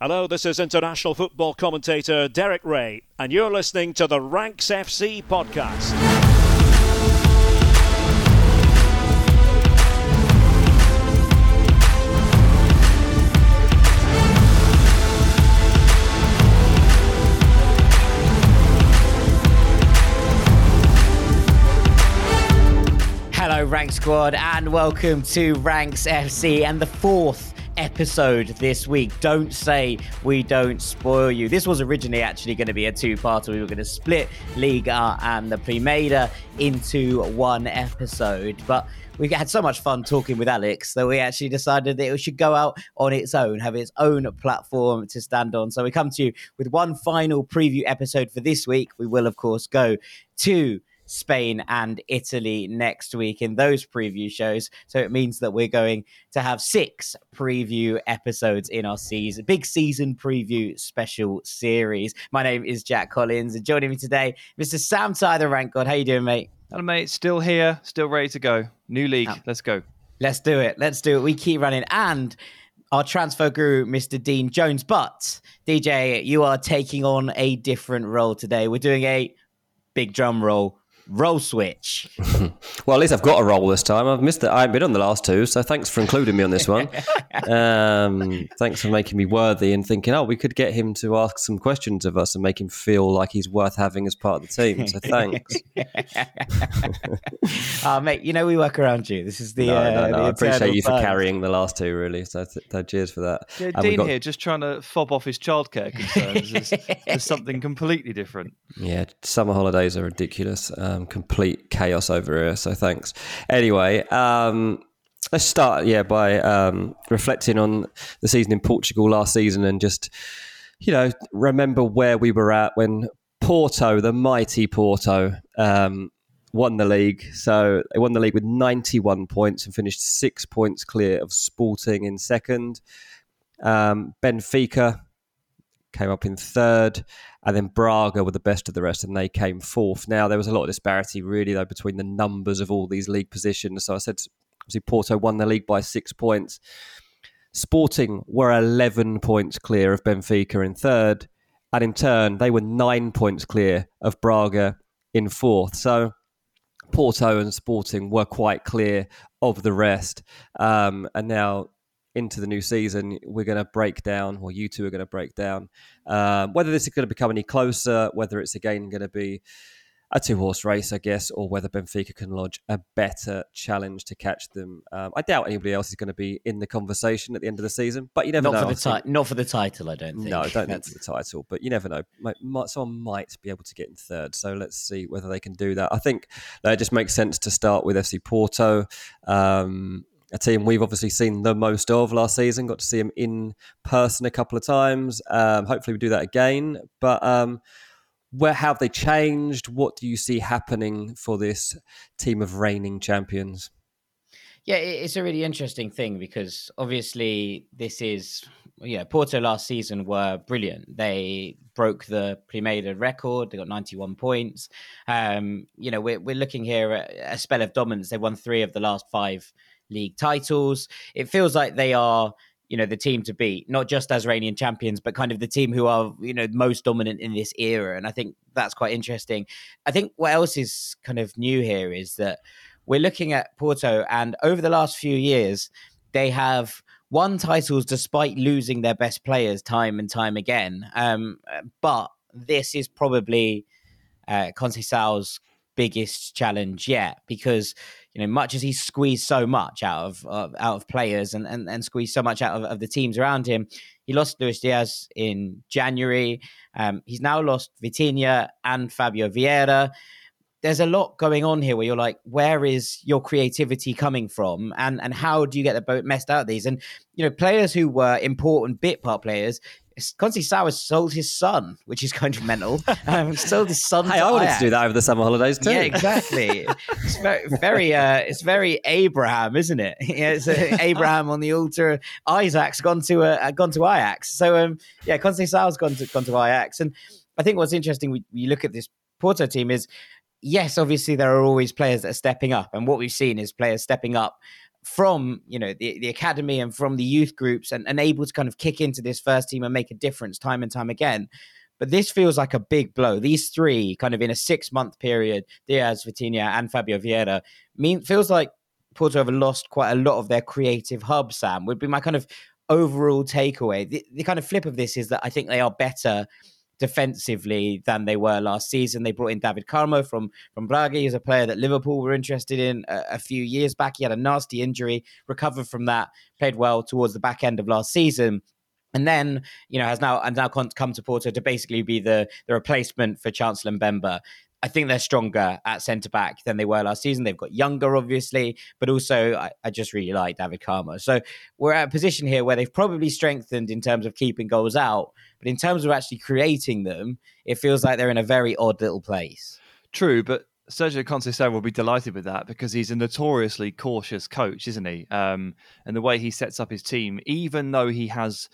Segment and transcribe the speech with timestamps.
[0.00, 5.24] Hello, this is international football commentator Derek Ray, and you're listening to the Ranks FC
[5.24, 5.92] podcast.
[23.32, 29.12] Hello, Rank Squad, and welcome to Ranks FC and the fourth episode this week.
[29.20, 31.48] Don't say we don't spoil you.
[31.48, 33.50] This was originally actually going to be a two-parter.
[33.50, 36.28] We were going to split Liga and the Primera
[36.58, 41.50] into one episode, but we had so much fun talking with Alex that we actually
[41.50, 45.54] decided that it should go out on its own, have its own platform to stand
[45.54, 45.70] on.
[45.70, 48.90] So we come to you with one final preview episode for this week.
[48.98, 49.96] We will, of course, go
[50.38, 54.70] to Spain and Italy next week in those preview shows.
[54.86, 59.66] So it means that we're going to have six preview episodes in our season, big
[59.66, 62.14] season preview special series.
[62.30, 64.78] My name is Jack Collins, and joining me today, Mr.
[64.78, 65.86] Sam Tighe the Rank God.
[65.86, 66.50] How you doing, mate?
[66.70, 67.08] Hello, mate.
[67.08, 68.68] Still here, still ready to go.
[68.88, 69.28] New league.
[69.30, 69.36] Oh.
[69.46, 69.82] Let's go.
[70.20, 70.78] Let's do it.
[70.78, 71.22] Let's do it.
[71.22, 71.84] We keep running.
[71.90, 72.36] And
[72.92, 74.22] our transfer guru, Mr.
[74.22, 74.84] Dean Jones.
[74.84, 78.68] But DJ, you are taking on a different role today.
[78.68, 79.34] We're doing a
[79.94, 80.78] big drum roll
[81.08, 82.08] roll switch.
[82.86, 84.06] well, at least I've got a roll this time.
[84.06, 84.50] I've missed it.
[84.50, 86.88] I haven't been on the last two, so thanks for including me on this one.
[87.50, 91.38] um, thanks for making me worthy and thinking, oh, we could get him to ask
[91.38, 94.48] some questions of us and make him feel like he's worth having as part of
[94.48, 94.86] the team.
[94.86, 95.56] So thanks.
[97.84, 99.24] oh, mate, you know we work around you.
[99.24, 99.66] This is the.
[99.66, 100.24] No, uh, no, no.
[100.24, 102.24] I appreciate you for carrying the last two, really.
[102.24, 103.42] So, th- th- cheers for that.
[103.58, 104.08] Yeah, Dean got...
[104.08, 106.52] here just trying to fob off his childcare concerns.
[106.52, 106.72] there's,
[107.06, 108.54] there's something completely different.
[108.76, 110.70] Yeah, summer holidays are ridiculous.
[110.76, 112.56] Um, um, complete chaos over here.
[112.56, 113.14] So thanks.
[113.48, 114.82] Anyway, um,
[115.32, 117.86] let's start, yeah, by um, reflecting on
[118.20, 120.10] the season in Portugal last season and just,
[120.78, 123.08] you know, remember where we were at when
[123.40, 126.10] Porto, the mighty Porto, um,
[126.52, 127.22] won the league.
[127.32, 132.04] So they won the league with 91 points and finished six points clear of Sporting
[132.04, 132.80] in second.
[133.62, 135.00] Um, Benfica
[135.92, 137.04] came up in third,
[137.44, 140.08] and then Braga were the best of the rest, and they came fourth.
[140.08, 143.08] Now there was a lot of disparity, really, though, between the numbers of all these
[143.08, 143.84] league positions.
[143.84, 144.20] So I said,
[144.62, 146.60] obviously, Porto won the league by six points.
[147.52, 151.28] Sporting were 11 points clear of Benfica in third,
[151.72, 154.76] and in turn, they were nine points clear of Braga
[155.14, 155.74] in fourth.
[155.74, 156.12] So
[156.92, 159.08] Porto and Sporting were quite clear
[159.42, 160.22] of the rest.
[160.58, 161.70] Um, and now
[162.18, 165.06] into the new season, we're going to break down, or you two are going to
[165.06, 165.68] break down,
[166.06, 169.40] um, whether this is going to become any closer, whether it's again going to be
[170.10, 174.14] a two horse race, I guess, or whether Benfica can lodge a better challenge to
[174.14, 174.82] catch them.
[174.90, 177.58] Um, I doubt anybody else is going to be in the conversation at the end
[177.58, 178.68] of the season, but you never not know.
[178.68, 180.30] For the ti- not for the title, I don't think.
[180.30, 182.02] No, I don't think for the title, but you never know.
[182.20, 185.40] Might, might, someone might be able to get in third, so let's see whether they
[185.40, 185.90] can do that.
[185.92, 186.28] I think
[186.62, 188.86] that it just makes sense to start with FC Porto.
[189.26, 192.66] Um, a team we've obviously seen the most of last season.
[192.66, 195.22] Got to see them in person a couple of times.
[195.30, 196.78] Um, hopefully, we do that again.
[197.00, 197.60] But um,
[198.30, 199.68] where have they changed?
[199.68, 201.76] What do you see happening for this
[202.18, 203.70] team of reigning champions?
[204.64, 208.44] Yeah, it's a really interesting thing because obviously this is,
[208.76, 210.94] yeah, Porto last season were brilliant.
[210.94, 213.50] They broke the Primera record.
[213.50, 214.68] They got 91 points.
[215.06, 218.10] Um, you know, we're, we're looking here at a spell of dominance.
[218.10, 219.50] They won three of the last five
[219.90, 220.88] league titles.
[221.14, 222.34] It feels like they are
[222.68, 225.46] you know the team to beat not just as reigning champions but kind of the
[225.46, 227.96] team who are you know most dominant in this era.
[227.96, 229.46] And i think that's quite interesting.
[229.86, 232.40] I think what else is kind of new here is that
[232.86, 235.70] we're looking at porto and over the last few years
[236.12, 240.90] they have won titles despite losing their best players time and time again.
[240.94, 241.38] Um,
[241.80, 243.64] but this is probably
[244.26, 244.50] uh,
[245.74, 247.74] biggest challenge yet because
[248.18, 251.46] you know, much as he squeezed so much out of uh, out of players and,
[251.46, 253.68] and, and squeezed so much out of, of the teams around him,
[254.06, 256.40] he lost Luis Diaz in January.
[256.76, 259.90] Um, he's now lost Vitinha and Fabio Vieira.
[260.62, 264.74] There's a lot going on here where you're like, where is your creativity coming from,
[264.76, 266.66] and and how do you get the boat messed out of these?
[266.66, 266.82] And
[267.14, 269.60] you know, players who were important bit part players
[269.98, 272.82] Has sold his son, which is kind of mental.
[273.06, 274.06] Um, sold his son.
[274.06, 274.58] Hey, I wanted Ajax.
[274.58, 275.70] to do that over the summer holidays too.
[275.70, 276.66] Yeah, exactly.
[277.04, 279.96] it's very, very, uh, it's very Abraham, isn't it?
[280.00, 282.00] yeah, it's uh, Abraham on the altar.
[282.26, 284.36] Isaac's gone to uh, gone to Ajax.
[284.36, 286.94] So um, yeah, Conceição's gone to gone to Ajax, and
[287.38, 288.88] I think what's interesting, we, we look at this
[289.20, 289.86] Porto team is
[290.42, 293.52] yes, obviously there are always players that are stepping up, and what we've seen is
[293.52, 294.38] players stepping up
[294.84, 298.32] from you know the, the academy and from the youth groups and, and able to
[298.32, 301.28] kind of kick into this first team and make a difference time and time again.
[301.78, 303.20] But this feels like a big blow.
[303.20, 307.40] These three, kind of in a six month period, Diaz, Vitinha, and Fabio Vieira,
[307.76, 308.50] mean feels like
[308.94, 311.32] Porto have lost quite a lot of their creative hub.
[311.32, 312.26] Sam would be my kind of
[312.68, 313.88] overall takeaway.
[313.88, 316.26] The, the kind of flip of this is that I think they are better
[316.78, 319.02] defensively than they were last season.
[319.02, 320.98] They brought in David Carmo from from Braga.
[320.98, 323.96] He's a player that Liverpool were interested in a, a, few years back.
[323.96, 326.08] He had a nasty injury, recovered from that,
[326.38, 328.42] played well towards the back end of last season.
[328.94, 332.28] And then, you know, has now and now come to Porto to basically be the
[332.46, 334.20] the replacement for Chancel Mbemba.
[334.62, 337.24] I think they're stronger at centre back than they were last season.
[337.24, 341.00] They've got younger, obviously, but also I, I, just really like David Carmo.
[341.00, 341.20] So
[341.58, 345.12] we're at a position here where they've probably strengthened in terms of keeping goals out,
[345.38, 348.80] but in terms of actually creating them, it feels like they're in a very odd
[348.80, 349.60] little place.
[349.92, 354.68] True, but Sergio Conceição will be delighted with that because he's a notoriously cautious coach,
[354.68, 355.06] isn't he?
[355.10, 355.54] Um,
[355.86, 358.48] and the way he sets up his team, even though he has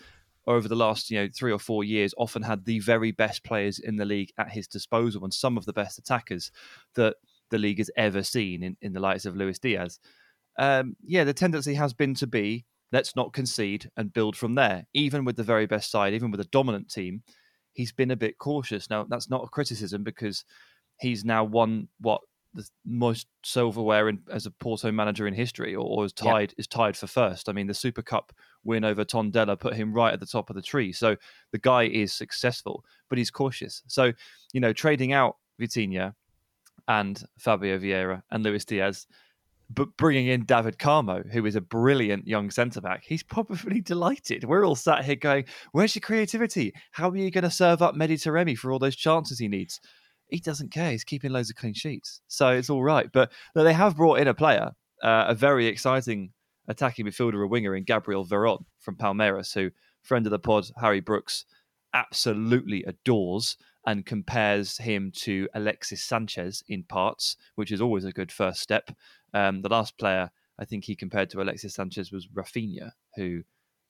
[0.47, 3.79] over the last you know three or four years often had the very best players
[3.79, 6.51] in the league at his disposal and some of the best attackers
[6.95, 7.15] that
[7.51, 9.99] the league has ever seen in, in the likes of Luis Diaz.
[10.57, 14.85] Um, yeah, the tendency has been to be let's not concede and build from there.
[14.93, 17.23] Even with the very best side, even with a dominant team,
[17.73, 18.89] he's been a bit cautious.
[18.89, 20.45] Now that's not a criticism because
[20.99, 22.21] he's now won what
[22.55, 26.67] the most silverware in, as a Porto manager in history, or, or is tied is
[26.67, 27.49] tied for first.
[27.49, 30.55] I mean, the Super Cup win over Tondela put him right at the top of
[30.55, 30.91] the tree.
[30.91, 31.15] So
[31.51, 33.83] the guy is successful, but he's cautious.
[33.87, 34.13] So
[34.53, 36.13] you know, trading out Vitinha
[36.87, 39.05] and Fabio Vieira and Luis Diaz,
[39.69, 44.45] but bringing in David Carmo, who is a brilliant young centre back, he's probably delighted.
[44.45, 46.73] We're all sat here going, "Where's your creativity?
[46.91, 49.81] How are you going to serve up Taremi for all those chances he needs?"
[50.29, 50.91] He doesn't care.
[50.91, 53.11] He's keeping loads of clean sheets, so it's all right.
[53.11, 54.71] But they have brought in a player,
[55.03, 56.31] uh, a very exciting
[56.67, 60.99] attacking midfielder, a winger in Gabriel Veron from Palmeiras, who friend of the pod Harry
[60.99, 61.45] Brooks
[61.93, 63.57] absolutely adores
[63.87, 68.91] and compares him to Alexis Sanchez in parts, which is always a good first step.
[69.33, 73.43] Um, the last player I think he compared to Alexis Sanchez was Rafinha, who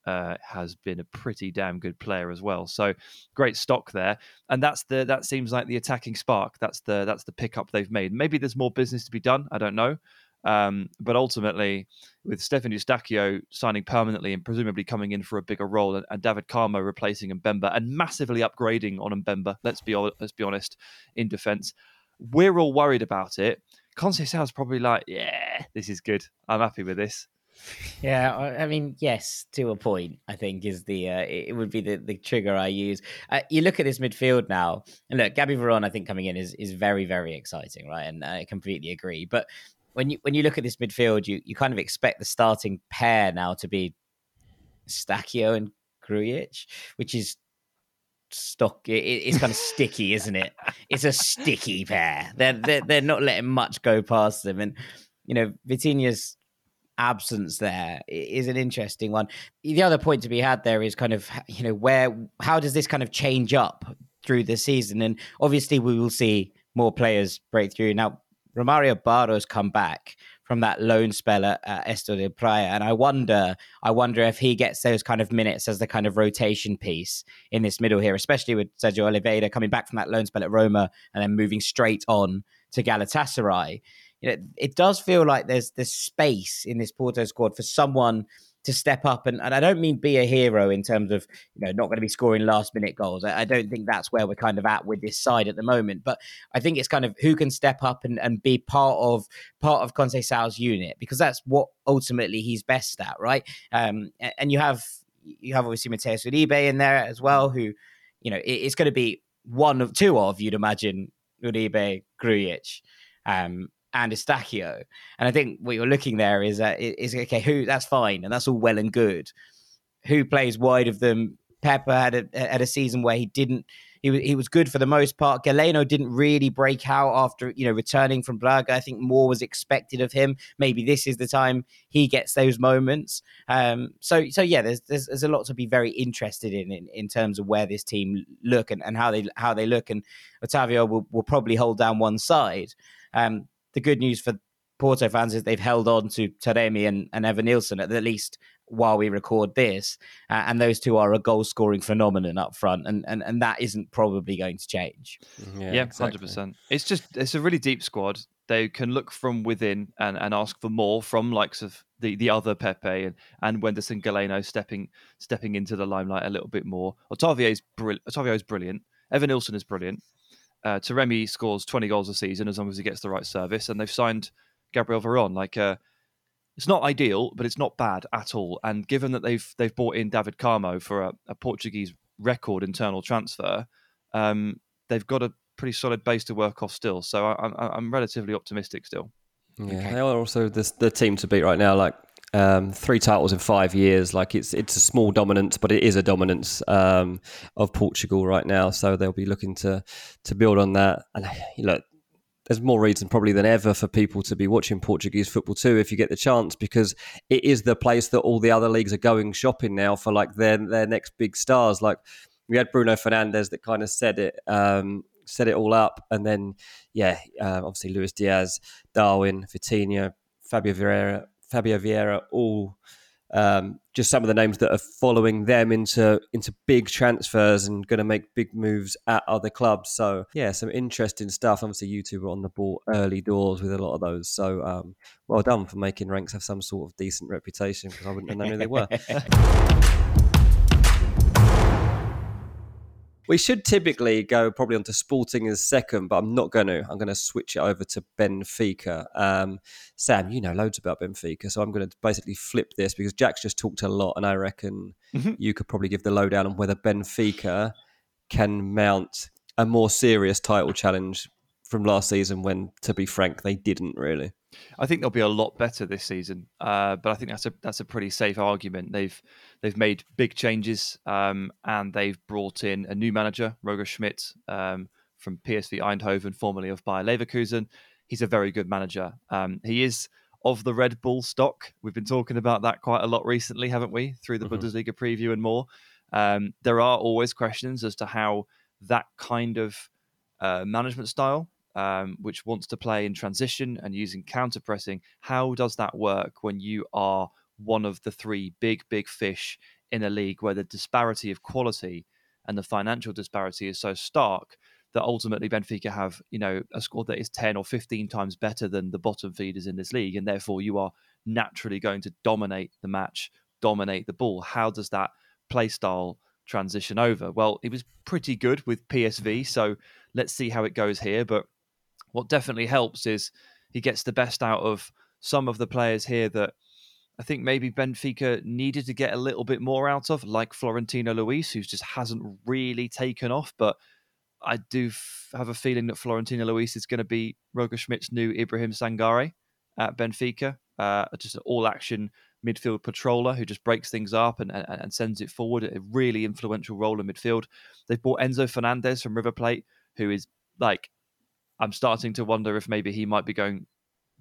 [0.06, 2.66] uh, has been a pretty damn good player as well.
[2.66, 2.94] So
[3.34, 4.18] great stock there,
[4.48, 6.58] and that's the that seems like the attacking spark.
[6.60, 8.12] That's the that's the pickup they've made.
[8.12, 9.48] Maybe there's more business to be done.
[9.50, 9.98] I don't know.
[10.44, 11.88] Um, but ultimately,
[12.24, 16.22] with Stefan Eustáquio signing permanently and presumably coming in for a bigger role, and, and
[16.22, 20.76] David Carmo replacing Mbemba and massively upgrading on Mbemba, let's be let's be honest,
[21.16, 21.74] in defence,
[22.20, 23.60] we're all worried about it.
[23.96, 26.24] Conceição's probably like, yeah, this is good.
[26.48, 27.26] I'm happy with this.
[28.02, 30.18] Yeah, I mean, yes, to a point.
[30.28, 33.00] I think is the uh, it would be the, the trigger I use.
[33.30, 36.36] Uh, you look at this midfield now, and look, Gabby Veron, I think coming in
[36.36, 38.04] is is very very exciting, right?
[38.04, 39.24] And I completely agree.
[39.24, 39.46] But
[39.94, 42.80] when you when you look at this midfield, you you kind of expect the starting
[42.90, 43.94] pair now to be
[44.88, 45.70] Eustáquio and
[46.06, 46.66] Grujic,
[46.96, 47.36] which is
[48.30, 48.88] stock.
[48.88, 50.52] It, it's kind of sticky, isn't it?
[50.88, 52.30] It's a sticky pair.
[52.36, 54.74] They're, they're they're not letting much go past them, and
[55.24, 56.36] you know Vitinha's
[56.98, 59.28] absence there is an interesting one.
[59.62, 62.74] The other point to be had there is kind of, you know, where, how does
[62.74, 63.84] this kind of change up
[64.24, 65.02] through the season?
[65.02, 67.94] And obviously, we will see more players break through.
[67.94, 68.20] Now,
[68.56, 73.56] Romario Baró come back from that loan spell at uh, Estoril Praia, and I wonder,
[73.82, 77.24] I wonder if he gets those kind of minutes as the kind of rotation piece
[77.50, 80.50] in this middle here, especially with Sergio Oliveira coming back from that loan spell at
[80.50, 83.80] Roma and then moving straight on to Galatasaray
[84.20, 88.26] you know, it does feel like there's there's space in this Porto squad for someone
[88.66, 91.64] to step up and, and I don't mean be a hero in terms of you
[91.64, 93.22] know not going to be scoring last minute goals.
[93.22, 95.62] I, I, don't think that's where we're kind of at with this side at the
[95.62, 96.02] moment.
[96.02, 96.18] But
[96.52, 99.26] I think it's kind of who can step up and, and be part of
[99.60, 103.44] part of Conceição's unit because that's what ultimately he's best at, right?
[103.70, 104.82] Um, and, and you have
[105.22, 107.72] you have obviously Mateus Uribe in there as well, who
[108.20, 112.80] you know it, it's going to be one of two of you'd imagine Uribe Grujic.
[113.26, 114.82] Um, and Eustáquio.
[115.18, 118.32] And I think what you're looking there is uh, is okay, who that's fine and
[118.32, 119.30] that's all well and good.
[120.06, 121.38] Who plays wide of them?
[121.64, 123.64] Pepa had a had a season where he didn't.
[124.02, 125.42] He was, he was good for the most part.
[125.42, 128.74] Galeno didn't really break out after you know returning from Braga.
[128.74, 130.36] I think more was expected of him.
[130.58, 133.22] Maybe this is the time he gets those moments.
[133.48, 136.86] Um, so so yeah, there's, there's, there's a lot to be very interested in in,
[136.92, 139.88] in terms of where this team look and, and how they how they look.
[139.88, 140.04] And
[140.44, 142.74] Otavio will, will probably hold down one side.
[143.14, 144.32] Um, the good news for
[144.78, 149.10] Porto fans is they've held on to Taremi and, and Evanilson at, least while we
[149.10, 149.98] record this,
[150.30, 153.60] uh, and those two are a goal scoring phenomenon up front, and, and and that
[153.60, 155.20] isn't probably going to change.
[155.58, 155.72] Yeah,
[156.16, 156.54] 100%.
[156.70, 158.18] It's just it's a really deep squad.
[158.48, 162.30] they can look from within and, and ask for more from likes of the, the
[162.30, 166.94] other Pepe and, and Wenderson Galeno stepping stepping into the limelight a little bit more.
[167.12, 168.82] Otavio's, brill- Otavio's brilliant.
[169.12, 170.02] Evanilson is brilliant.
[170.66, 173.68] Uh, Taremi scores 20 goals a season as long as he gets the right service.
[173.68, 174.32] And they've signed
[174.72, 175.32] Gabriel Veron.
[175.32, 175.76] Like, uh,
[176.56, 178.58] it's not ideal, but it's not bad at all.
[178.64, 183.00] And given that they've they've bought in David Carmo for a, a Portuguese record internal
[183.00, 183.68] transfer,
[184.12, 184.58] um,
[184.88, 187.00] they've got a pretty solid base to work off still.
[187.00, 189.12] So I, am I'm relatively optimistic still.
[189.58, 189.92] Yeah, okay.
[189.92, 191.76] they are also the, the team to beat right now.
[191.76, 191.94] Like
[192.36, 194.12] um, three titles in five years.
[194.12, 197.20] Like it's it's a small dominance, but it is a dominance um,
[197.56, 198.70] of Portugal right now.
[198.70, 199.82] So they'll be looking to
[200.24, 201.04] to build on that.
[201.14, 201.26] And
[201.58, 201.82] look,
[202.46, 205.90] there's more reason probably than ever for people to be watching Portuguese football too, if
[205.90, 206.94] you get the chance, because
[207.30, 210.34] it is the place that all the other leagues are going shopping now for like
[210.34, 211.80] their their next big stars.
[211.80, 211.98] Like
[212.48, 214.38] we had Bruno Fernandes that kind of said it.
[214.46, 216.04] Um, set it all up.
[216.08, 216.54] And then,
[216.92, 218.60] yeah, uh, obviously Luis Diaz,
[218.94, 220.12] Darwin, Vitinha,
[220.48, 222.76] Fabio Vieira, Fabio Vieira, all
[223.34, 227.86] um, just some of the names that are following them into into big transfers and
[227.86, 229.90] going to make big moves at other clubs.
[229.90, 231.62] So yeah, some interesting stuff.
[231.62, 234.28] Obviously, you two were on the ball early doors with a lot of those.
[234.28, 234.94] So um,
[235.26, 238.38] well done for making ranks have some sort of decent reputation because I wouldn't have
[238.38, 238.88] known who they were.
[243.28, 246.86] We should typically go probably onto Sporting as second, but I'm not going to.
[246.88, 249.06] I'm going to switch it over to Benfica.
[249.14, 249.58] Um,
[249.96, 253.42] Sam, you know loads about Benfica, so I'm going to basically flip this because Jack's
[253.42, 255.32] just talked a lot, and I reckon mm-hmm.
[255.38, 257.72] you could probably give the lowdown on whether Benfica
[258.28, 261.28] can mount a more serious title challenge
[261.64, 264.32] from last season when, to be frank, they didn't really.
[264.78, 267.52] I think they'll be a lot better this season, uh, but I think that's a
[267.62, 268.92] that's a pretty safe argument.
[268.92, 269.20] They've
[269.62, 274.88] they've made big changes um, and they've brought in a new manager, Roger Schmidt, um,
[275.16, 277.66] from PSV Eindhoven, formerly of Bayer Leverkusen.
[278.06, 279.12] He's a very good manager.
[279.30, 280.08] Um, he is
[280.44, 281.72] of the Red Bull stock.
[281.82, 284.14] We've been talking about that quite a lot recently, haven't we?
[284.22, 284.64] Through the mm-hmm.
[284.64, 285.66] Bundesliga preview and more.
[286.12, 288.46] Um, there are always questions as to how
[288.82, 289.76] that kind of
[290.40, 295.02] uh, management style um, which wants to play in transition and using counter pressing.
[295.20, 299.58] How does that work when you are one of the three big, big fish
[299.92, 302.06] in a league where the disparity of quality
[302.48, 304.56] and the financial disparity is so stark
[304.94, 308.66] that ultimately Benfica have, you know, a squad that is 10 or 15 times better
[308.66, 310.16] than the bottom feeders in this league.
[310.16, 310.92] And therefore you are
[311.26, 313.30] naturally going to dominate the match,
[313.60, 314.40] dominate the ball.
[314.40, 315.10] How does that
[315.50, 317.30] play style transition over?
[317.30, 319.46] Well, it was pretty good with PSV.
[319.46, 319.76] So
[320.14, 321.26] let's see how it goes here.
[321.26, 321.46] But
[322.16, 323.30] what definitely helps is
[323.72, 326.54] he gets the best out of some of the players here that
[327.18, 331.12] I think maybe Benfica needed to get a little bit more out of, like Florentino
[331.12, 333.52] Luis, who just hasn't really taken off.
[333.58, 333.76] But
[334.42, 338.10] I do f- have a feeling that Florentino Luis is going to be Roger Schmidt's
[338.10, 339.32] new Ibrahim Sangare
[339.78, 342.10] at Benfica, uh, just an all action
[342.46, 345.64] midfield patroller who just breaks things up and, and, and, sends it forward.
[345.64, 347.44] A really influential role in midfield.
[347.88, 349.66] They've bought Enzo Fernandez from River Plate,
[349.98, 350.26] who is
[350.58, 350.88] like
[351.58, 353.66] I'm starting to wonder if maybe he might be going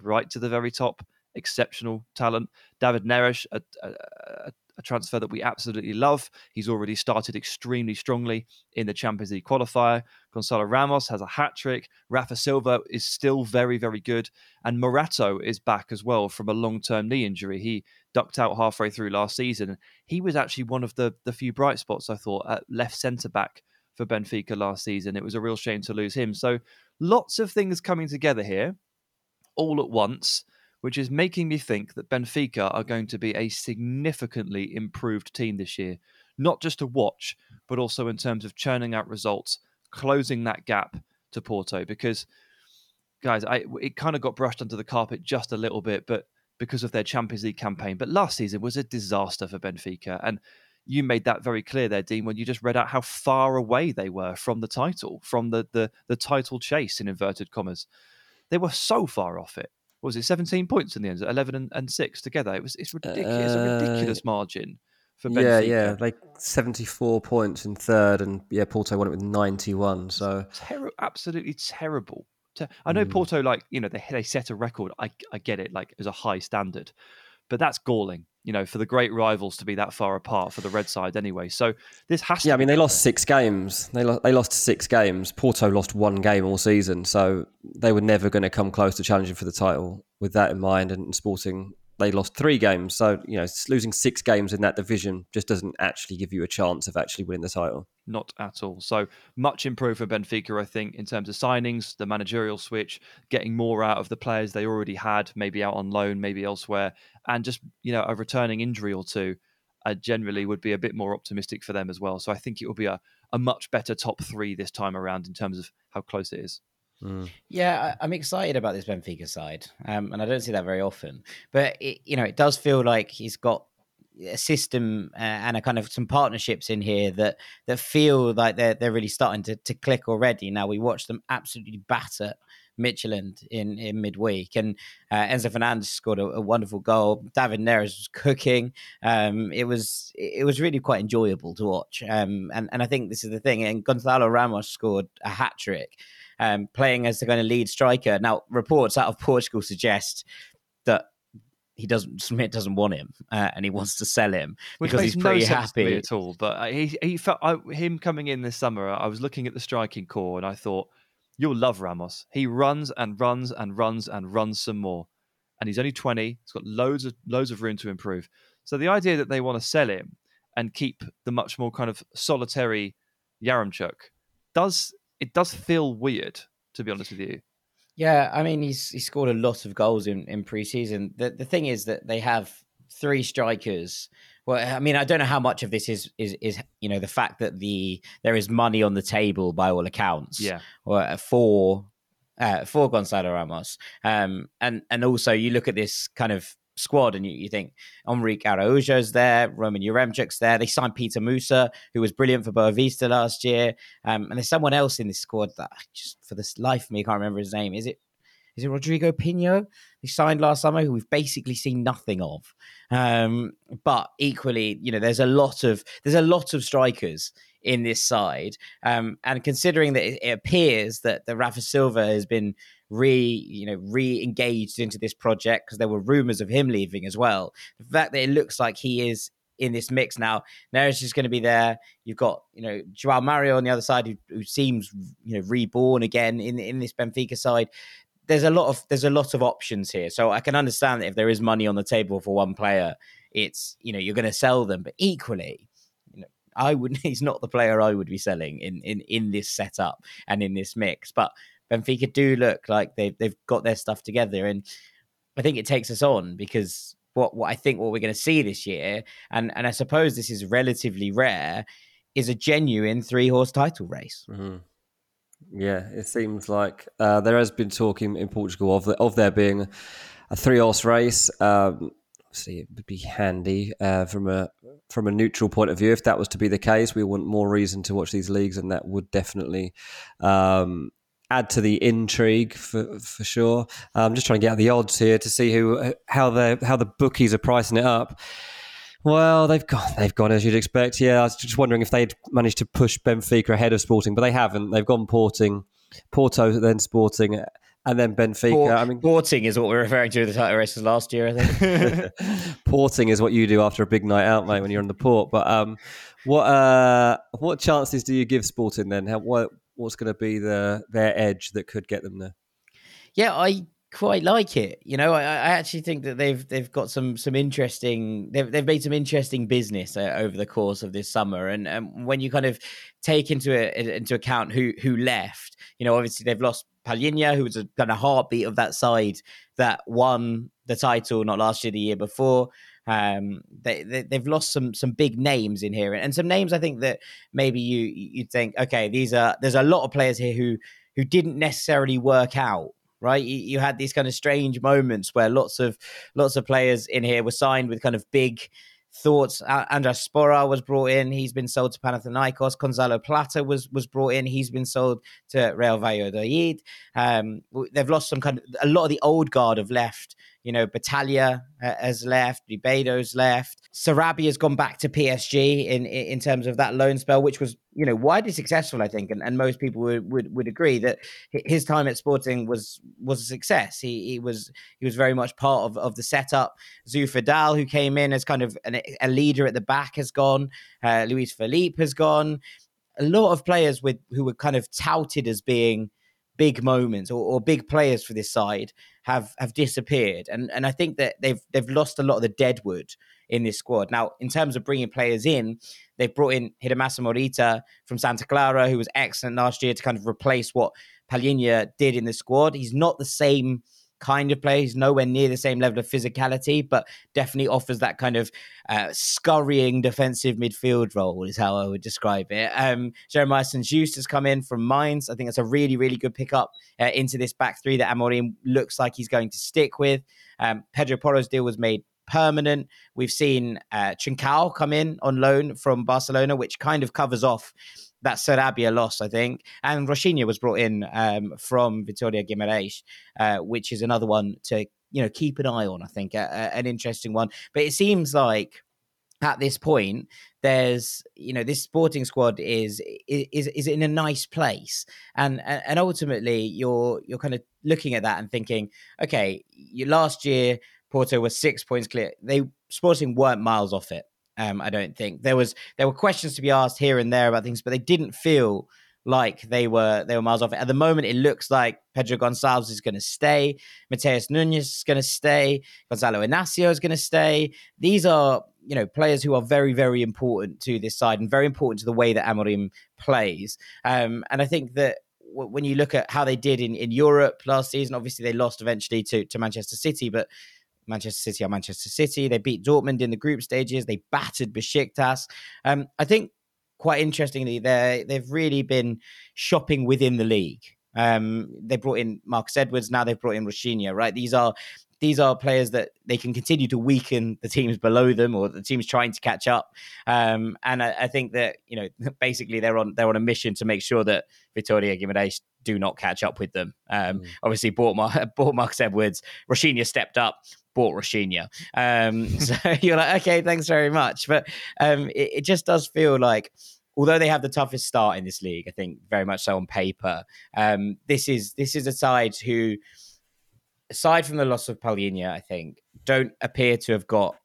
[0.01, 1.06] right to the very top.
[1.36, 2.50] Exceptional talent.
[2.80, 6.30] David Neres, a, a, a, transfer that we absolutely love.
[6.54, 10.04] He's already started extremely strongly in the Champions League qualifier.
[10.34, 11.89] Gonzalo Ramos has a hat trick.
[12.10, 14.30] Rafa Silva is still very, very good.
[14.63, 17.60] And Morato is back as well from a long term knee injury.
[17.60, 19.77] He ducked out halfway through last season.
[20.06, 23.27] He was actually one of the, the few bright spots, I thought, at left centre
[23.27, 23.62] back
[23.96, 25.15] for Benfica last season.
[25.15, 26.34] It was a real shame to lose him.
[26.34, 26.60] So
[26.99, 28.75] lots of things coming together here
[29.55, 30.43] all at once,
[30.81, 35.57] which is making me think that Benfica are going to be a significantly improved team
[35.57, 35.97] this year,
[36.37, 37.37] not just to watch,
[37.67, 39.59] but also in terms of churning out results,
[39.91, 40.97] closing that gap
[41.31, 41.85] to Porto.
[41.85, 42.25] Because,
[43.23, 46.27] guys, I, it kind of got brushed under the carpet just a little bit, but
[46.57, 47.97] because of their Champions League campaign.
[47.97, 50.19] But last season was a disaster for Benfica.
[50.23, 50.39] And
[50.86, 53.92] you made that very clear there, Dean, when you just read out how far away
[53.92, 57.88] they were from the title, from the the, the title chase in inverted commas.
[58.51, 59.72] They were so far off it.
[60.01, 61.22] What was it 17 points in the end?
[61.24, 62.54] 11 and, and 6 together.
[62.54, 63.56] It was it's ridiculous.
[63.56, 64.77] Uh, a ridiculous margin
[65.18, 65.44] for Benfica.
[65.44, 70.12] Yeah, yeah, like 74 points in third, and yeah, Porto won it with 91.
[70.12, 72.27] So Ter- absolutely terrible.
[72.86, 73.12] I know mm.
[73.12, 74.94] Porto, like you know, they they set a record.
[75.00, 76.92] I I get it, like as a high standard,
[77.50, 80.61] but that's galling you know, for the great rivals to be that far apart for
[80.61, 81.49] the red side anyway.
[81.49, 81.73] So
[82.07, 82.47] this has to.
[82.47, 83.89] yeah, I mean, they lost six games.
[83.89, 85.31] They, lo- they lost six games.
[85.31, 87.03] Porto lost one game all season.
[87.05, 90.51] So they were never going to come close to challenging for the title with that
[90.51, 90.91] in mind.
[90.91, 92.95] And Sporting they lost three games.
[92.95, 96.47] So you know, losing six games in that division just doesn't actually give you a
[96.47, 97.87] chance of actually winning the title.
[98.07, 98.81] Not at all.
[98.81, 102.99] So much improved for Benfica, I think, in terms of signings, the managerial switch,
[103.29, 106.93] getting more out of the players they already had, maybe out on loan, maybe elsewhere,
[107.27, 109.35] and just you know a returning injury or two.
[109.87, 112.17] Uh, generally would be a bit more optimistic for them as well.
[112.17, 112.99] So I think it will be a,
[113.31, 116.59] a much better top three this time around in terms of how close it is.
[117.03, 117.29] Mm.
[117.49, 120.81] Yeah, I, am excited about this Benfica side, um, and I don't see that very
[120.81, 121.23] often.
[121.51, 123.65] But it, you know, it does feel like he's got
[124.23, 127.37] a system uh, and a kind of some partnerships in here that
[127.67, 130.51] that feel like they're they're really starting to, to click already.
[130.51, 132.33] Now we watched them absolutely batter
[132.79, 134.77] Midtjylland in in midweek, and
[135.11, 137.25] uh, Enzo Fernandez scored a, a, wonderful goal.
[137.35, 138.73] David Neres was cooking.
[139.03, 143.09] Um, it was it was really quite enjoyable to watch, um, and and I think
[143.09, 143.63] this is the thing.
[143.63, 145.97] And Gonzalo Ramos scored a hat trick
[146.39, 148.20] um, playing as the kind of lead striker.
[148.20, 150.25] Now, reports out of Portugal suggest
[150.86, 151.06] that
[151.75, 155.04] he doesn't Schmidt doesn't want him uh, and he wants to sell him Which because
[155.04, 156.36] he's pretty no happy at all.
[156.38, 158.89] But he he felt I, him coming in this summer.
[158.89, 160.88] I was looking at the striking core and I thought
[161.38, 162.25] you'll love Ramos.
[162.32, 165.08] He runs and runs and runs and runs some more,
[165.60, 166.39] and he's only twenty.
[166.42, 168.30] He's got loads of loads of room to improve.
[168.63, 170.15] So the idea that they want to sell him
[170.58, 172.96] and keep the much more kind of solitary
[173.44, 173.94] Yaremchuk
[174.54, 176.39] does it does feel weird,
[176.74, 177.41] to be honest with you.
[177.95, 181.12] Yeah, I mean he's he scored a lot of goals in in preseason.
[181.17, 182.53] The the thing is that they have
[182.91, 184.10] three strikers.
[184.45, 187.00] Well, I mean, I don't know how much of this is is is you know
[187.00, 190.41] the fact that the there is money on the table by all accounts.
[190.41, 191.86] Yeah, or uh, for
[192.38, 193.77] uh, for Gonzalo Ramos.
[194.03, 197.74] Um, and and also you look at this kind of squad and you, you think
[198.08, 200.58] Henrique Araujo's there, Roman Yaremchuk's there.
[200.58, 203.75] They signed Petar Musa, who was brilliant for Boavista last year.
[204.03, 207.03] Um, and there's someone else in this squad that just for this life of me,
[207.03, 207.74] can't remember his name.
[207.74, 208.00] Is it
[208.58, 209.65] is it Rodrigo Pinho?
[210.01, 212.53] He signed last summer, who we've basically seen nothing of.
[212.89, 213.51] Um,
[213.84, 217.34] but equally, you know, there's a lot of there's a lot of strikers
[217.65, 218.55] in this side.
[218.84, 222.55] Um, and considering that it, it appears that the Rafa Silva has been
[222.91, 227.17] re you know re-engaged into this project because there were rumors of him leaving as
[227.17, 227.53] well.
[227.79, 230.43] The fact that it looks like he is in this mix now
[230.74, 231.77] Neres is going to be there.
[232.05, 234.91] You've got you know Joao Mario on the other side who, who seems
[235.24, 237.69] you know reborn again in in this Benfica side.
[238.28, 240.12] There's a lot of there's a lot of options here.
[240.12, 242.95] So I can understand that if there is money on the table for one player
[243.36, 244.82] it's you know you're going to sell them.
[244.82, 245.67] But equally
[246.56, 250.04] I would he's not the player I would be selling in in in this setup
[250.28, 251.32] and in this mix but
[251.72, 254.65] Benfica do look like they've they've got their stuff together, and
[255.38, 258.20] I think it takes us on because what what I think what we're going to
[258.20, 261.65] see this year, and and I suppose this is relatively rare,
[262.13, 264.26] is a genuine three horse title race.
[264.30, 264.58] Mm-hmm.
[265.52, 269.32] Yeah, it seems like uh, there has been talking in Portugal of the, of there
[269.32, 269.68] being
[270.30, 271.30] a three horse race.
[271.41, 271.91] Um,
[272.36, 274.50] obviously, it would be handy uh, from a
[274.89, 276.93] from a neutral point of view if that was to be the case.
[276.93, 279.74] We want more reason to watch these leagues, and that would definitely
[280.19, 280.91] um,
[281.32, 283.67] add to the intrigue for for sure.
[283.93, 286.86] I'm just trying to get the odds here to see who how the how the
[286.86, 288.19] bookies are pricing it up.
[289.06, 289.91] Well, they've gone.
[289.98, 291.00] They've gone as you'd expect.
[291.00, 294.21] Yeah, I was just wondering if they'd managed to push Benfica ahead of Sporting, but
[294.21, 294.71] they haven't.
[294.71, 295.63] They've gone Porting,
[296.12, 297.41] Porto, then Sporting,
[297.86, 298.52] and then Benfica.
[298.52, 301.28] Port, I mean, porting is what we're referring to in the title races last year.
[301.28, 304.82] I think porting is what you do after a big night out, mate, when you're
[304.82, 305.30] on the port.
[305.32, 305.78] But um,
[306.26, 309.06] what uh, what chances do you give Sporting then?
[309.08, 312.36] How, what what's going to be the their edge that could get them there?
[313.13, 314.80] Yeah, I quite like it.
[314.84, 318.65] You know, I, I, actually think that they've they've got some some interesting they've they've
[318.65, 322.30] made some interesting business uh, over the course of this summer, and, and when you
[322.30, 322.60] kind of
[323.02, 327.43] take into a, into account who who left, you know, obviously they've lost Palhinha, who
[327.43, 329.17] was a kind of heartbeat of that side
[329.58, 332.50] that won the title not last year, the year before.
[332.88, 336.60] Um, they, they have lost some some big names in here, and some names I
[336.60, 337.00] think that
[337.34, 340.58] maybe you you'd think, okay, these are there's a lot of players here who
[340.95, 342.69] who didn't necessarily work out.
[343.02, 345.78] Right, you, you had these kind of strange moments where lots of
[346.15, 348.39] lots of players in here were signed with kind of big
[348.95, 349.41] thoughts.
[349.41, 351.12] Andraž Šporar was brought in.
[351.12, 352.58] He's been sold to Panathinaikos.
[352.58, 354.25] Gonzalo Plata was was brought in.
[354.25, 356.62] He's been sold to Real Valladolid.
[356.95, 360.51] Um, they've lost some kind of a lot of the old guard have left you
[360.51, 363.67] know, Battaglia uh, has left, Ribeiro's left.
[363.73, 367.58] Sarabia has gone back to PSG in, in terms of that loan spell, which was,
[367.73, 370.99] you know, widely successful, I think, and, and most people would, would, would agree that
[371.31, 373.79] his time at Sporting was was a success.
[373.79, 376.53] He, he was he was very much part of, of the setup.
[376.88, 380.12] Zouf Idal, who came in as kind of an, a leader at the back, has
[380.12, 380.49] gone.
[380.84, 382.39] Uh, Luis Felipe has gone.
[382.99, 385.89] A lot of players with who were kind of touted as being
[386.38, 390.71] big moments or, or big players for this side have have disappeared, and and I
[390.71, 392.95] think that they've they've lost a lot of the deadwood
[393.30, 393.91] in this squad.
[393.91, 395.58] Now, in terms of bringing players in,
[395.98, 399.98] they've brought in Hidemasa Morita from Santa Clara, who was excellent last year to kind
[399.98, 400.74] of replace what
[401.12, 402.56] Palhinha did in the squad.
[402.56, 403.63] He's not the same
[403.99, 404.62] kind of player.
[404.62, 408.31] He's nowhere near the same level of physicality, but definitely offers that kind of
[408.69, 412.51] uh, scurrying defensive midfield role, is how I would describe it.
[412.55, 413.67] Um, Jeremiah St.
[413.95, 415.10] Has come in from Mainz.
[415.10, 418.34] I think that's a really, really good pickup uh, into this back three that Amorim
[418.45, 420.01] looks like he's going to stick with.
[420.39, 422.67] Um, Pedro Porro's deal was made permanent.
[422.95, 427.53] We've seen uh, Trincao come in on loan from Barcelona, which kind of covers off
[428.01, 429.41] that Sarabia loss, I think.
[429.63, 432.84] And Rochinha was brought in um, from Vitoria Guimaraes,
[433.19, 435.81] uh, which is another one to you know keep an eye on.
[435.81, 437.29] I think an interesting one.
[437.53, 438.62] But it seems like
[439.21, 440.08] at this point
[440.43, 445.79] there's you know this sporting squad is is is in a nice place and and
[445.79, 448.69] ultimately you're you're kind of looking at that and thinking
[449.01, 450.60] okay you, last year
[450.91, 452.13] Porto was six points clear.
[452.21, 454.05] They Sporting weren't miles off it.
[454.38, 457.30] Um, I don't think there was there were questions to be asked here and there
[457.30, 458.67] about things, but they didn't feel
[459.06, 460.54] like they were they were miles off.
[460.54, 463.58] At the moment, it looks like Pedro Gonçalves is going to stay,
[463.89, 467.54] Mateus Nunes is going to stay, Gonzalo Inacio is going to stay.
[467.80, 471.45] These are you know players who are very very important to this side and very
[471.45, 473.58] important to the way that Amorim plays.
[473.84, 474.98] Um, and I think that
[475.36, 478.62] when you look at how they did in, in Europe last season, obviously they lost
[478.62, 480.30] eventually to, to Manchester City, but
[480.88, 482.28] Manchester City are Manchester City.
[482.28, 483.86] They beat Dortmund in the group stages.
[483.86, 485.28] They battered Besiktas.
[485.63, 486.32] Um, I think
[486.78, 489.00] quite interestingly, they they've really been
[489.34, 490.62] shopping within the league.
[490.95, 492.89] Um, they brought in Marcus Edwards.
[492.89, 493.93] Now they've brought in Rochinha.
[493.93, 494.54] Right, these are
[495.02, 498.62] these are players that they can continue to weaken the teams below them or the
[498.62, 499.71] teams trying to catch up.
[500.08, 501.89] Um, and I, I, think that you know
[502.21, 505.98] basically they're on they're on a mission to make sure that Vitoria Guimaraes do not
[505.98, 506.74] catch up with them.
[506.89, 507.28] Um, mm.
[507.43, 509.21] Obviously, bought, Mar- bought Marcus Edwards.
[509.50, 510.38] Rochinha stepped up
[510.75, 511.47] bought Rochinha.
[511.73, 514.27] Um, so you're like, okay, thanks very much.
[514.27, 514.47] But
[514.79, 516.51] um, it, it, just does feel like,
[516.95, 519.65] although they have the toughest start in this league, I think very much so on
[519.65, 520.23] paper,
[520.55, 522.75] um, this is this is a side who,
[523.89, 527.35] aside from the loss of Palhinha, I think don't appear to have got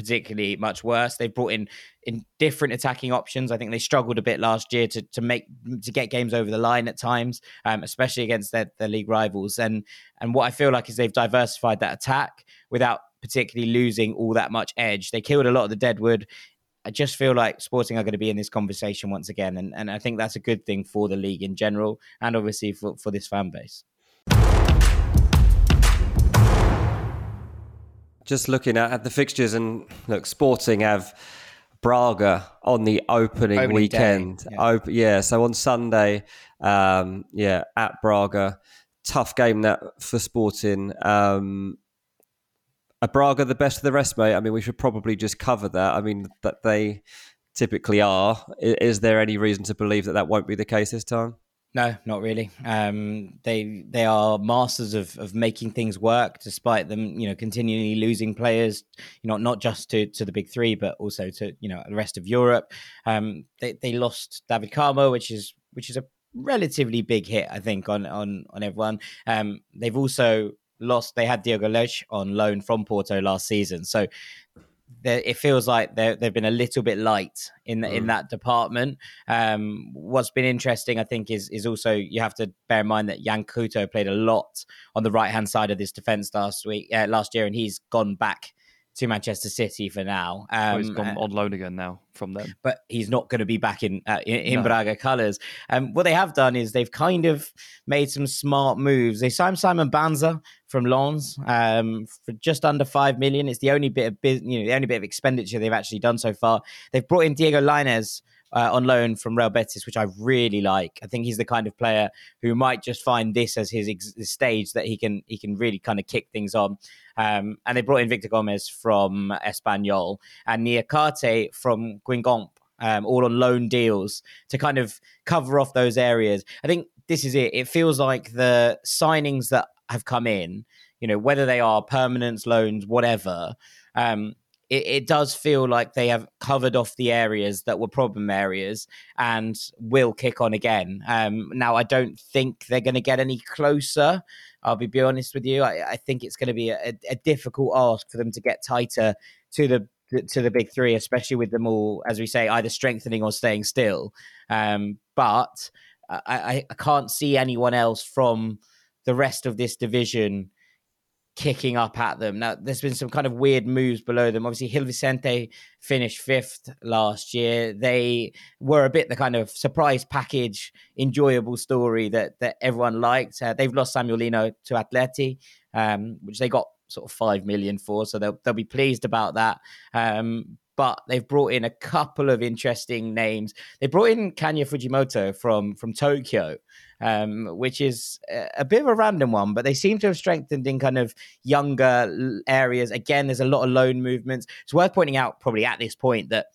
[0.00, 1.16] particularly much worse.
[1.16, 1.68] They've brought in
[2.04, 3.52] in different attacking options.
[3.52, 5.44] I think they struggled a bit last year to to make
[5.82, 9.58] to get games over the line at times, um, especially against their, their league rivals.
[9.58, 9.84] And
[10.20, 14.50] and what I feel like is they've diversified that attack without particularly losing all that
[14.50, 15.10] much edge.
[15.10, 16.26] They killed a lot of the deadwood.
[16.86, 19.74] I just feel like Sporting are going to be in this conversation once again, and,
[19.76, 22.96] and I think that's a good thing for the league in general, and obviously for,
[22.96, 23.84] for this fan base.
[28.24, 31.18] Just looking at, at the fixtures, and look, Sporting have
[31.82, 34.46] Braga on the opening, opening weekend.
[34.50, 34.58] yeah.
[34.60, 35.20] Op- yeah.
[35.20, 36.24] so on Sunday,
[36.60, 38.58] um, yeah, at Braga,
[39.04, 40.92] tough game that for Sporting.
[41.02, 41.78] Um,
[43.02, 44.34] are Braga the best of the rest, mate?
[44.34, 45.94] I mean, we should probably just cover that.
[45.94, 47.02] I mean, that they
[47.54, 48.44] typically are.
[48.60, 51.36] Is there any reason to believe that that won't be the case this time?
[51.72, 52.50] No, not really.
[52.64, 57.94] Um, they they are masters of, of making things work, despite them, you know, continually
[57.94, 58.82] losing players.
[59.22, 61.94] You know, not just to, to the big three, but also to you know the
[61.94, 62.72] rest of Europe.
[63.06, 66.04] Um, they they lost David Carmo, which is which is a
[66.34, 68.98] relatively big hit, I think, on on on everyone.
[69.28, 71.14] Um, they've also lost.
[71.14, 74.08] They had Diogo Leite on loan from Porto last season, so
[75.04, 77.92] it feels like they've been a little bit light in mm.
[77.92, 78.98] in that department.
[79.28, 83.08] Um, what's been interesting, I think, is is also you have to bear in mind
[83.08, 86.66] that Yan Couto played a lot on the right hand side of this defense last
[86.66, 88.52] week, uh, last year, and he's gone back
[88.96, 90.46] to Manchester City for now.
[90.50, 93.38] Um, oh, he's gone uh, on loan again now from them, but he's not going
[93.38, 94.62] to be back in uh, in, in no.
[94.62, 95.38] Braga colours.
[95.68, 97.50] Um, what they have done is they've kind of
[97.86, 99.20] made some smart moves.
[99.20, 103.48] They signed Simon Banza from Lens um, for just under five million.
[103.48, 106.00] It's the only bit of business, you know, the only bit of expenditure they've actually
[106.00, 106.62] done so far.
[106.92, 110.98] They've brought in Diego Lainez uh, on loan from Real Betis, which I really like.
[111.02, 112.10] I think he's the kind of player
[112.42, 115.78] who might just find this as his, ex- stage that he can he can really
[115.78, 116.78] kind of kick things on.
[117.16, 122.50] Um, and they brought in Victor Gomez from Espanyol and Niakate from Guingamp.
[122.82, 126.46] Um, all on loan deals to kind of cover off those areas.
[126.64, 127.52] I think this is it.
[127.52, 130.64] It feels like the signings that have come in,
[131.00, 133.54] you know, whether they are permanents, loans, whatever,
[133.96, 134.34] um,
[134.70, 138.86] it, it, does feel like they have covered off the areas that were problem areas
[139.18, 141.02] and will kick on again.
[141.08, 144.22] Um, now, I don't think they're going to get any closer.
[144.62, 145.62] I'll be, be honest with you.
[145.62, 148.62] I, I think it's going to be a, a, difficult ask for them to get
[148.66, 149.14] tighter
[149.52, 149.88] to the
[150.28, 153.62] to the big three, especially with them all, as we say, either strengthening or staying
[153.62, 154.12] still.
[154.48, 155.70] Um, but
[156.08, 158.58] I, I can't see anyone else from
[159.04, 160.50] the rest of this division
[161.40, 162.38] kicking up at them.
[162.38, 164.44] Now, there's been some kind of weird moves below them.
[164.44, 167.72] Obviously, Gil Vicente finished fifth last year.
[167.72, 173.40] They were a bit the kind of surprise package, enjoyable story that that everyone liked.
[173.40, 175.38] Uh, they've lost Samuel Lino to Atleti,
[175.72, 179.32] um, which they got sort of five million for, so they'll they'll be pleased about
[179.34, 179.60] that.
[179.94, 183.54] Um, but they've brought in a couple of interesting names.
[183.80, 186.58] They brought in Kanya Fujimoto from from Tokyo,
[187.00, 190.66] um, which is a bit of a random one, but they seem to have strengthened
[190.66, 192.90] in kind of younger areas.
[192.90, 194.46] Again, there's a lot of loan movements.
[194.62, 196.46] It's worth pointing out, probably at this point, that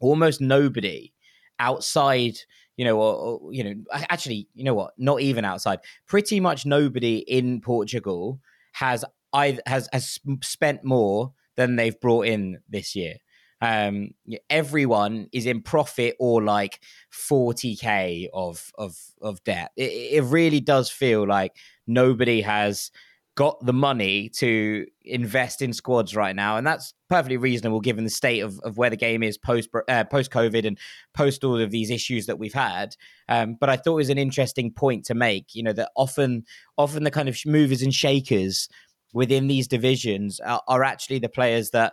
[0.00, 1.12] almost nobody
[1.58, 2.38] outside
[2.76, 4.94] you know, or, or, you know, actually, you know what?
[4.96, 5.80] Not even outside.
[6.06, 8.40] Pretty much nobody in Portugal
[8.72, 13.16] has either has has spent more than they've brought in this year
[13.62, 14.10] um,
[14.50, 16.80] everyone is in profit or like
[17.12, 19.70] 40k of of of debt.
[19.76, 22.90] It, it really does feel like nobody has
[23.36, 28.10] got the money to invest in squads right now, and that's perfectly reasonable given the
[28.10, 30.76] state of, of where the game is post uh, post COVID and
[31.14, 32.96] post all of these issues that we've had.
[33.28, 35.54] Um, but I thought it was an interesting point to make.
[35.54, 36.44] You know that often
[36.76, 38.68] often the kind of movers and shakers
[39.14, 41.92] within these divisions are, are actually the players that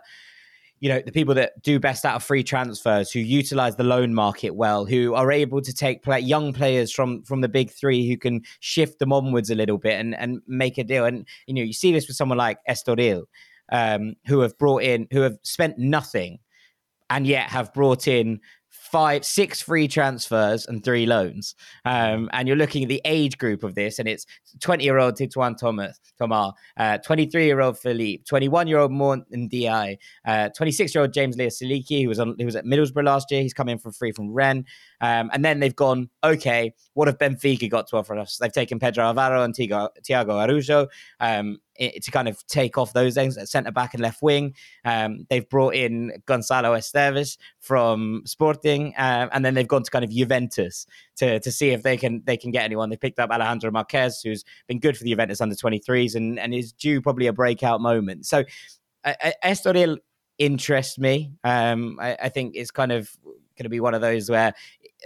[0.80, 4.14] you know the people that do best out of free transfers who utilize the loan
[4.14, 8.08] market well who are able to take play, young players from from the big three
[8.08, 11.04] who can shift them onwards a little bit and and make a deal.
[11.04, 13.24] And you know you see this with someone like Estoril
[13.70, 16.38] um, who have brought in who have spent nothing
[17.10, 18.40] and yet have brought in
[18.80, 21.54] five, six free transfers and three loans.
[21.84, 24.24] Um, and you're looking at the age group of this, and it's
[24.60, 26.52] 20 year old Titouan Thomas, Thomas,
[27.04, 29.98] 23 uh, year old Philippe, 21 year old Morn Di,
[30.56, 33.42] 26 year old James Lea Siliki, who was on, who was at Middlesbrough last year.
[33.42, 34.64] He's coming from free from Rennes.
[35.00, 38.36] Um, and then they've gone, okay, what have Benfica got to offer us?
[38.38, 39.88] They've taken Pedro Alvaro and Tiago,
[40.38, 40.88] Araujo
[41.20, 44.54] um, it, to kind of take off those things at centre back and left wing.
[44.84, 50.04] Um, they've brought in Gonzalo Esteves from Sporting, um, and then they've gone to kind
[50.04, 50.86] of Juventus
[51.16, 52.90] to to see if they can they can get anyone.
[52.90, 56.54] They picked up Alejandro Marquez, who's been good for the Juventus under 23s and, and
[56.54, 58.26] is due probably a breakout moment.
[58.26, 58.44] So
[59.04, 59.98] uh, Estoril
[60.38, 61.32] interests me.
[61.44, 63.10] Um, I, I, think it's kind of
[63.60, 64.54] going to be one of those where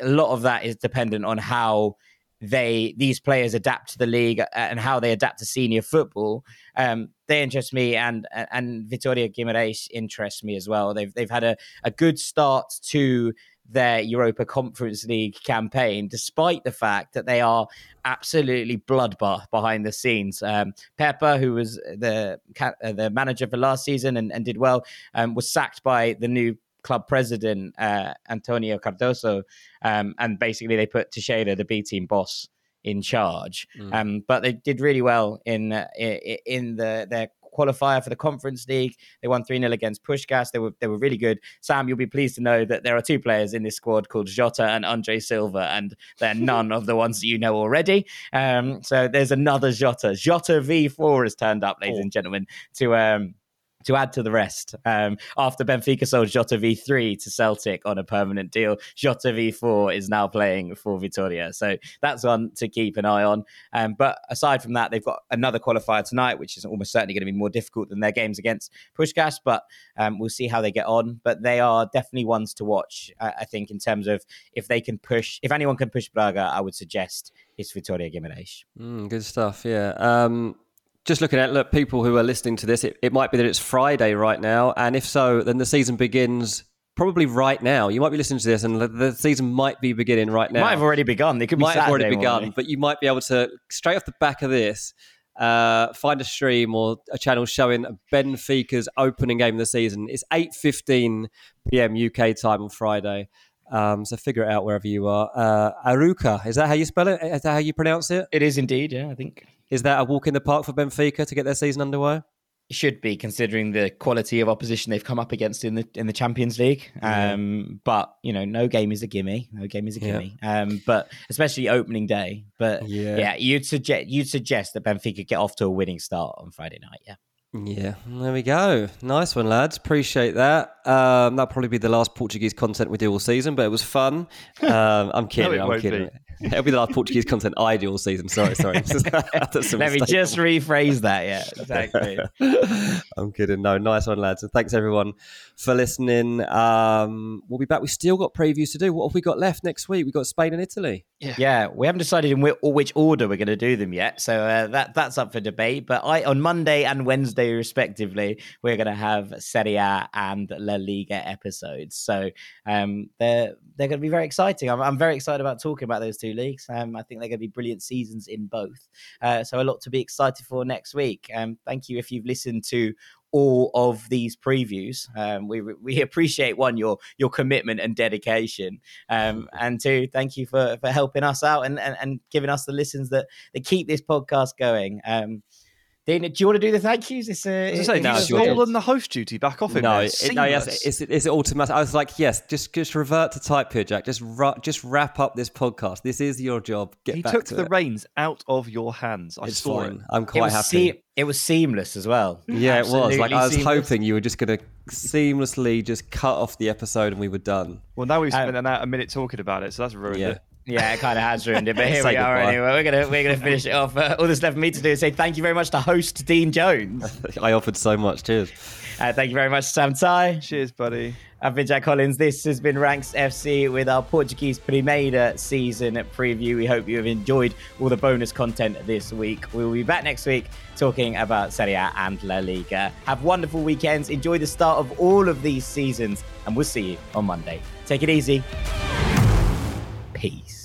[0.00, 1.96] a lot of that is dependent on how
[2.40, 6.44] they these players adapt to the league uh, and how they adapt to senior football.
[6.76, 10.94] Um, they interest me, and and Vitoria Guimaraes interests me as well.
[10.94, 13.32] They've they've had a, a good start to
[13.66, 17.66] their Europa Conference League campaign, despite the fact that they are
[18.04, 20.42] absolutely bloodbath behind the scenes.
[20.42, 24.84] Um, Pepa, who was the uh, the manager for last season and, and did well,
[25.14, 29.42] um, was sacked by the new club president uh, Antonio Cardoso,
[29.82, 32.48] um, and basically they put Teixeira, the B team boss,
[32.84, 33.66] in charge.
[33.78, 33.94] Mm.
[33.94, 38.68] Um, but they did really well in uh, in the their qualifier for the Conference
[38.68, 38.96] League.
[39.22, 40.50] They won 3 0 against Puskás.
[40.50, 41.40] They were they were really good.
[41.60, 44.26] Sam, you'll be pleased to know that there are two players in this squad called
[44.26, 48.06] Jota and Andre Silva, and they're none of the ones that you know already.
[48.32, 50.14] Um, so there's another Jota.
[50.14, 52.02] Jota V4 has turned up, ladies oh.
[52.02, 53.34] and gentlemen, to um,
[53.84, 54.74] to add to the rest.
[54.84, 60.08] Um, after Benfica sold Jota V3 to Celtic on a permanent deal, Jota V4 is
[60.08, 61.52] now playing for Vitoria.
[61.52, 63.44] So that's one to keep an eye on.
[63.72, 67.26] Um, but aside from that, they've got another qualifier tonight, which is almost certainly going
[67.26, 69.36] to be more difficult than their games against Puskás.
[69.44, 69.62] But
[69.96, 71.20] um, we'll see how they get on.
[71.22, 74.80] But they are definitely ones to watch, uh, I think, in terms of if they
[74.80, 78.64] can push, if anyone can push Braga, I would suggest it's Vitoria Guimarães.
[78.78, 79.94] Mm, good stuff, yeah.
[79.98, 80.56] Um,
[81.04, 83.46] just looking at look, people who are listening to this, it, it might be that
[83.46, 86.64] it's Friday right now, and if so, then the season begins
[86.96, 87.88] probably right now.
[87.88, 90.62] You might be listening to this, and the season might be beginning right now.
[90.62, 91.40] Might have already begun.
[91.42, 92.52] It could might have already begun, morning.
[92.54, 94.94] but you might be able to straight off the back of this.
[95.36, 100.06] Uh, find a stream or a channel showing Benfica's opening game of the season.
[100.08, 101.26] It's 8.15
[101.68, 101.96] p.m.
[101.96, 103.28] UK time on Friday.
[103.68, 105.28] Um, so figure it out wherever you are.
[105.34, 107.20] Uh, Arouca, is that how you spell it?
[107.20, 108.28] Is that how you pronounce it?
[108.30, 109.44] It is indeed, yeah, I think.
[109.70, 112.22] Is that a walk in the park for Benfica to get their season underway?
[112.70, 116.06] It should be, considering the quality of opposition they've come up against in the in
[116.06, 116.90] the Champions League.
[117.02, 119.50] Um, but you know, no game is a gimme.
[119.52, 120.38] No game is a gimme.
[120.42, 120.62] Yeah.
[120.62, 122.46] Um, but especially opening day.
[122.58, 123.18] But yeah.
[123.18, 126.78] yeah, you'd suggest you'd suggest that Benfica get off to a winning start on Friday
[126.80, 127.00] night.
[127.06, 127.16] Yeah.
[127.56, 128.88] Yeah, there we go.
[129.00, 129.76] Nice one, lads.
[129.76, 130.70] Appreciate that.
[130.84, 133.82] Um, that'll probably be the last Portuguese content we do all season, but it was
[133.82, 134.26] fun.
[134.62, 135.58] Um, I'm kidding.
[135.58, 136.06] no, I'm kidding.
[136.06, 136.10] Be.
[136.40, 138.28] It'll be the last Portuguese content I do all season.
[138.28, 138.74] Sorry, sorry.
[138.84, 141.24] Let me just rephrase that.
[141.24, 142.18] Yeah, exactly.
[143.16, 143.62] I'm kidding.
[143.62, 144.42] No, nice one, lads.
[144.42, 145.14] And thanks everyone
[145.56, 146.44] for listening.
[146.48, 147.80] Um, we'll be back.
[147.80, 148.92] We still got previews to do.
[148.92, 150.06] What have we got left next week?
[150.06, 151.04] We got Spain and Italy.
[151.20, 151.34] Yeah.
[151.38, 154.66] yeah, we haven't decided in which order we're going to do them yet, so uh,
[154.66, 155.86] that that's up for debate.
[155.86, 160.74] But I on Monday and Wednesday, respectively, we're going to have Serie A and La
[160.76, 161.96] Liga episodes.
[161.96, 162.30] So
[162.66, 164.70] um, they're they're going to be very exciting.
[164.70, 166.66] I'm, I'm very excited about talking about those two leagues.
[166.68, 168.88] Um, I think they're going to be brilliant seasons in both.
[169.20, 171.30] Uh, so a lot to be excited for next week.
[171.34, 172.94] Um, thank you if you've listened to
[173.34, 175.08] all of these previews.
[175.16, 180.46] Um, we we appreciate one your your commitment and dedication, um, and two, thank you
[180.46, 183.88] for for helping us out and, and, and giving us the listens that that keep
[183.88, 185.00] this podcast going.
[185.04, 185.42] Um,
[186.06, 187.28] Dean, do you want to do the thank yous?
[187.28, 189.82] It's, uh, it's say, now stolen the host duty back off him.
[189.82, 191.74] No, it, no yes, is, is it automatic?
[191.74, 194.04] I was like, yes, just just revert to type here, Jack.
[194.04, 196.02] Just ra- just wrap up this podcast.
[196.02, 196.94] This is your job.
[197.04, 197.70] Get he back took to the it.
[197.70, 199.38] reins out of your hands.
[199.40, 199.92] I it's saw fine.
[199.92, 200.00] it.
[200.10, 200.90] I'm quite it happy.
[200.90, 202.42] Se- it was seamless as well.
[202.48, 203.16] Yeah, it was.
[203.16, 203.88] Like I was seamless.
[203.88, 207.38] hoping you were just going to seamlessly just cut off the episode and we were
[207.38, 207.80] done.
[207.96, 210.28] Well, now we've spent um, a minute talking about it, so that's ruined yeah.
[210.32, 210.38] it.
[210.66, 212.52] Yeah, it kind of has ruined it, but here we are goodbye.
[212.54, 212.66] anyway.
[212.68, 213.96] We're gonna we're gonna finish it off.
[213.96, 215.80] Uh, all that's left for me to do is say thank you very much to
[215.80, 217.20] host Dean Jones.
[217.42, 218.22] I offered so much.
[218.22, 218.50] Cheers.
[218.98, 220.40] Uh, thank you very much, Sam Tighe.
[220.40, 221.14] Cheers, buddy.
[221.42, 222.16] I've been Jack Collins.
[222.16, 226.56] This has been Ranks FC with our Portuguese Primeira season preview.
[226.56, 229.52] We hope you have enjoyed all the bonus content this week.
[229.52, 230.46] We will be back next week
[230.76, 232.90] talking about Serie A and La Liga.
[233.04, 234.08] Have wonderful weekends.
[234.08, 237.60] Enjoy the start of all of these seasons, and we'll see you on Monday.
[237.84, 238.42] Take it easy.
[240.14, 240.63] Peace.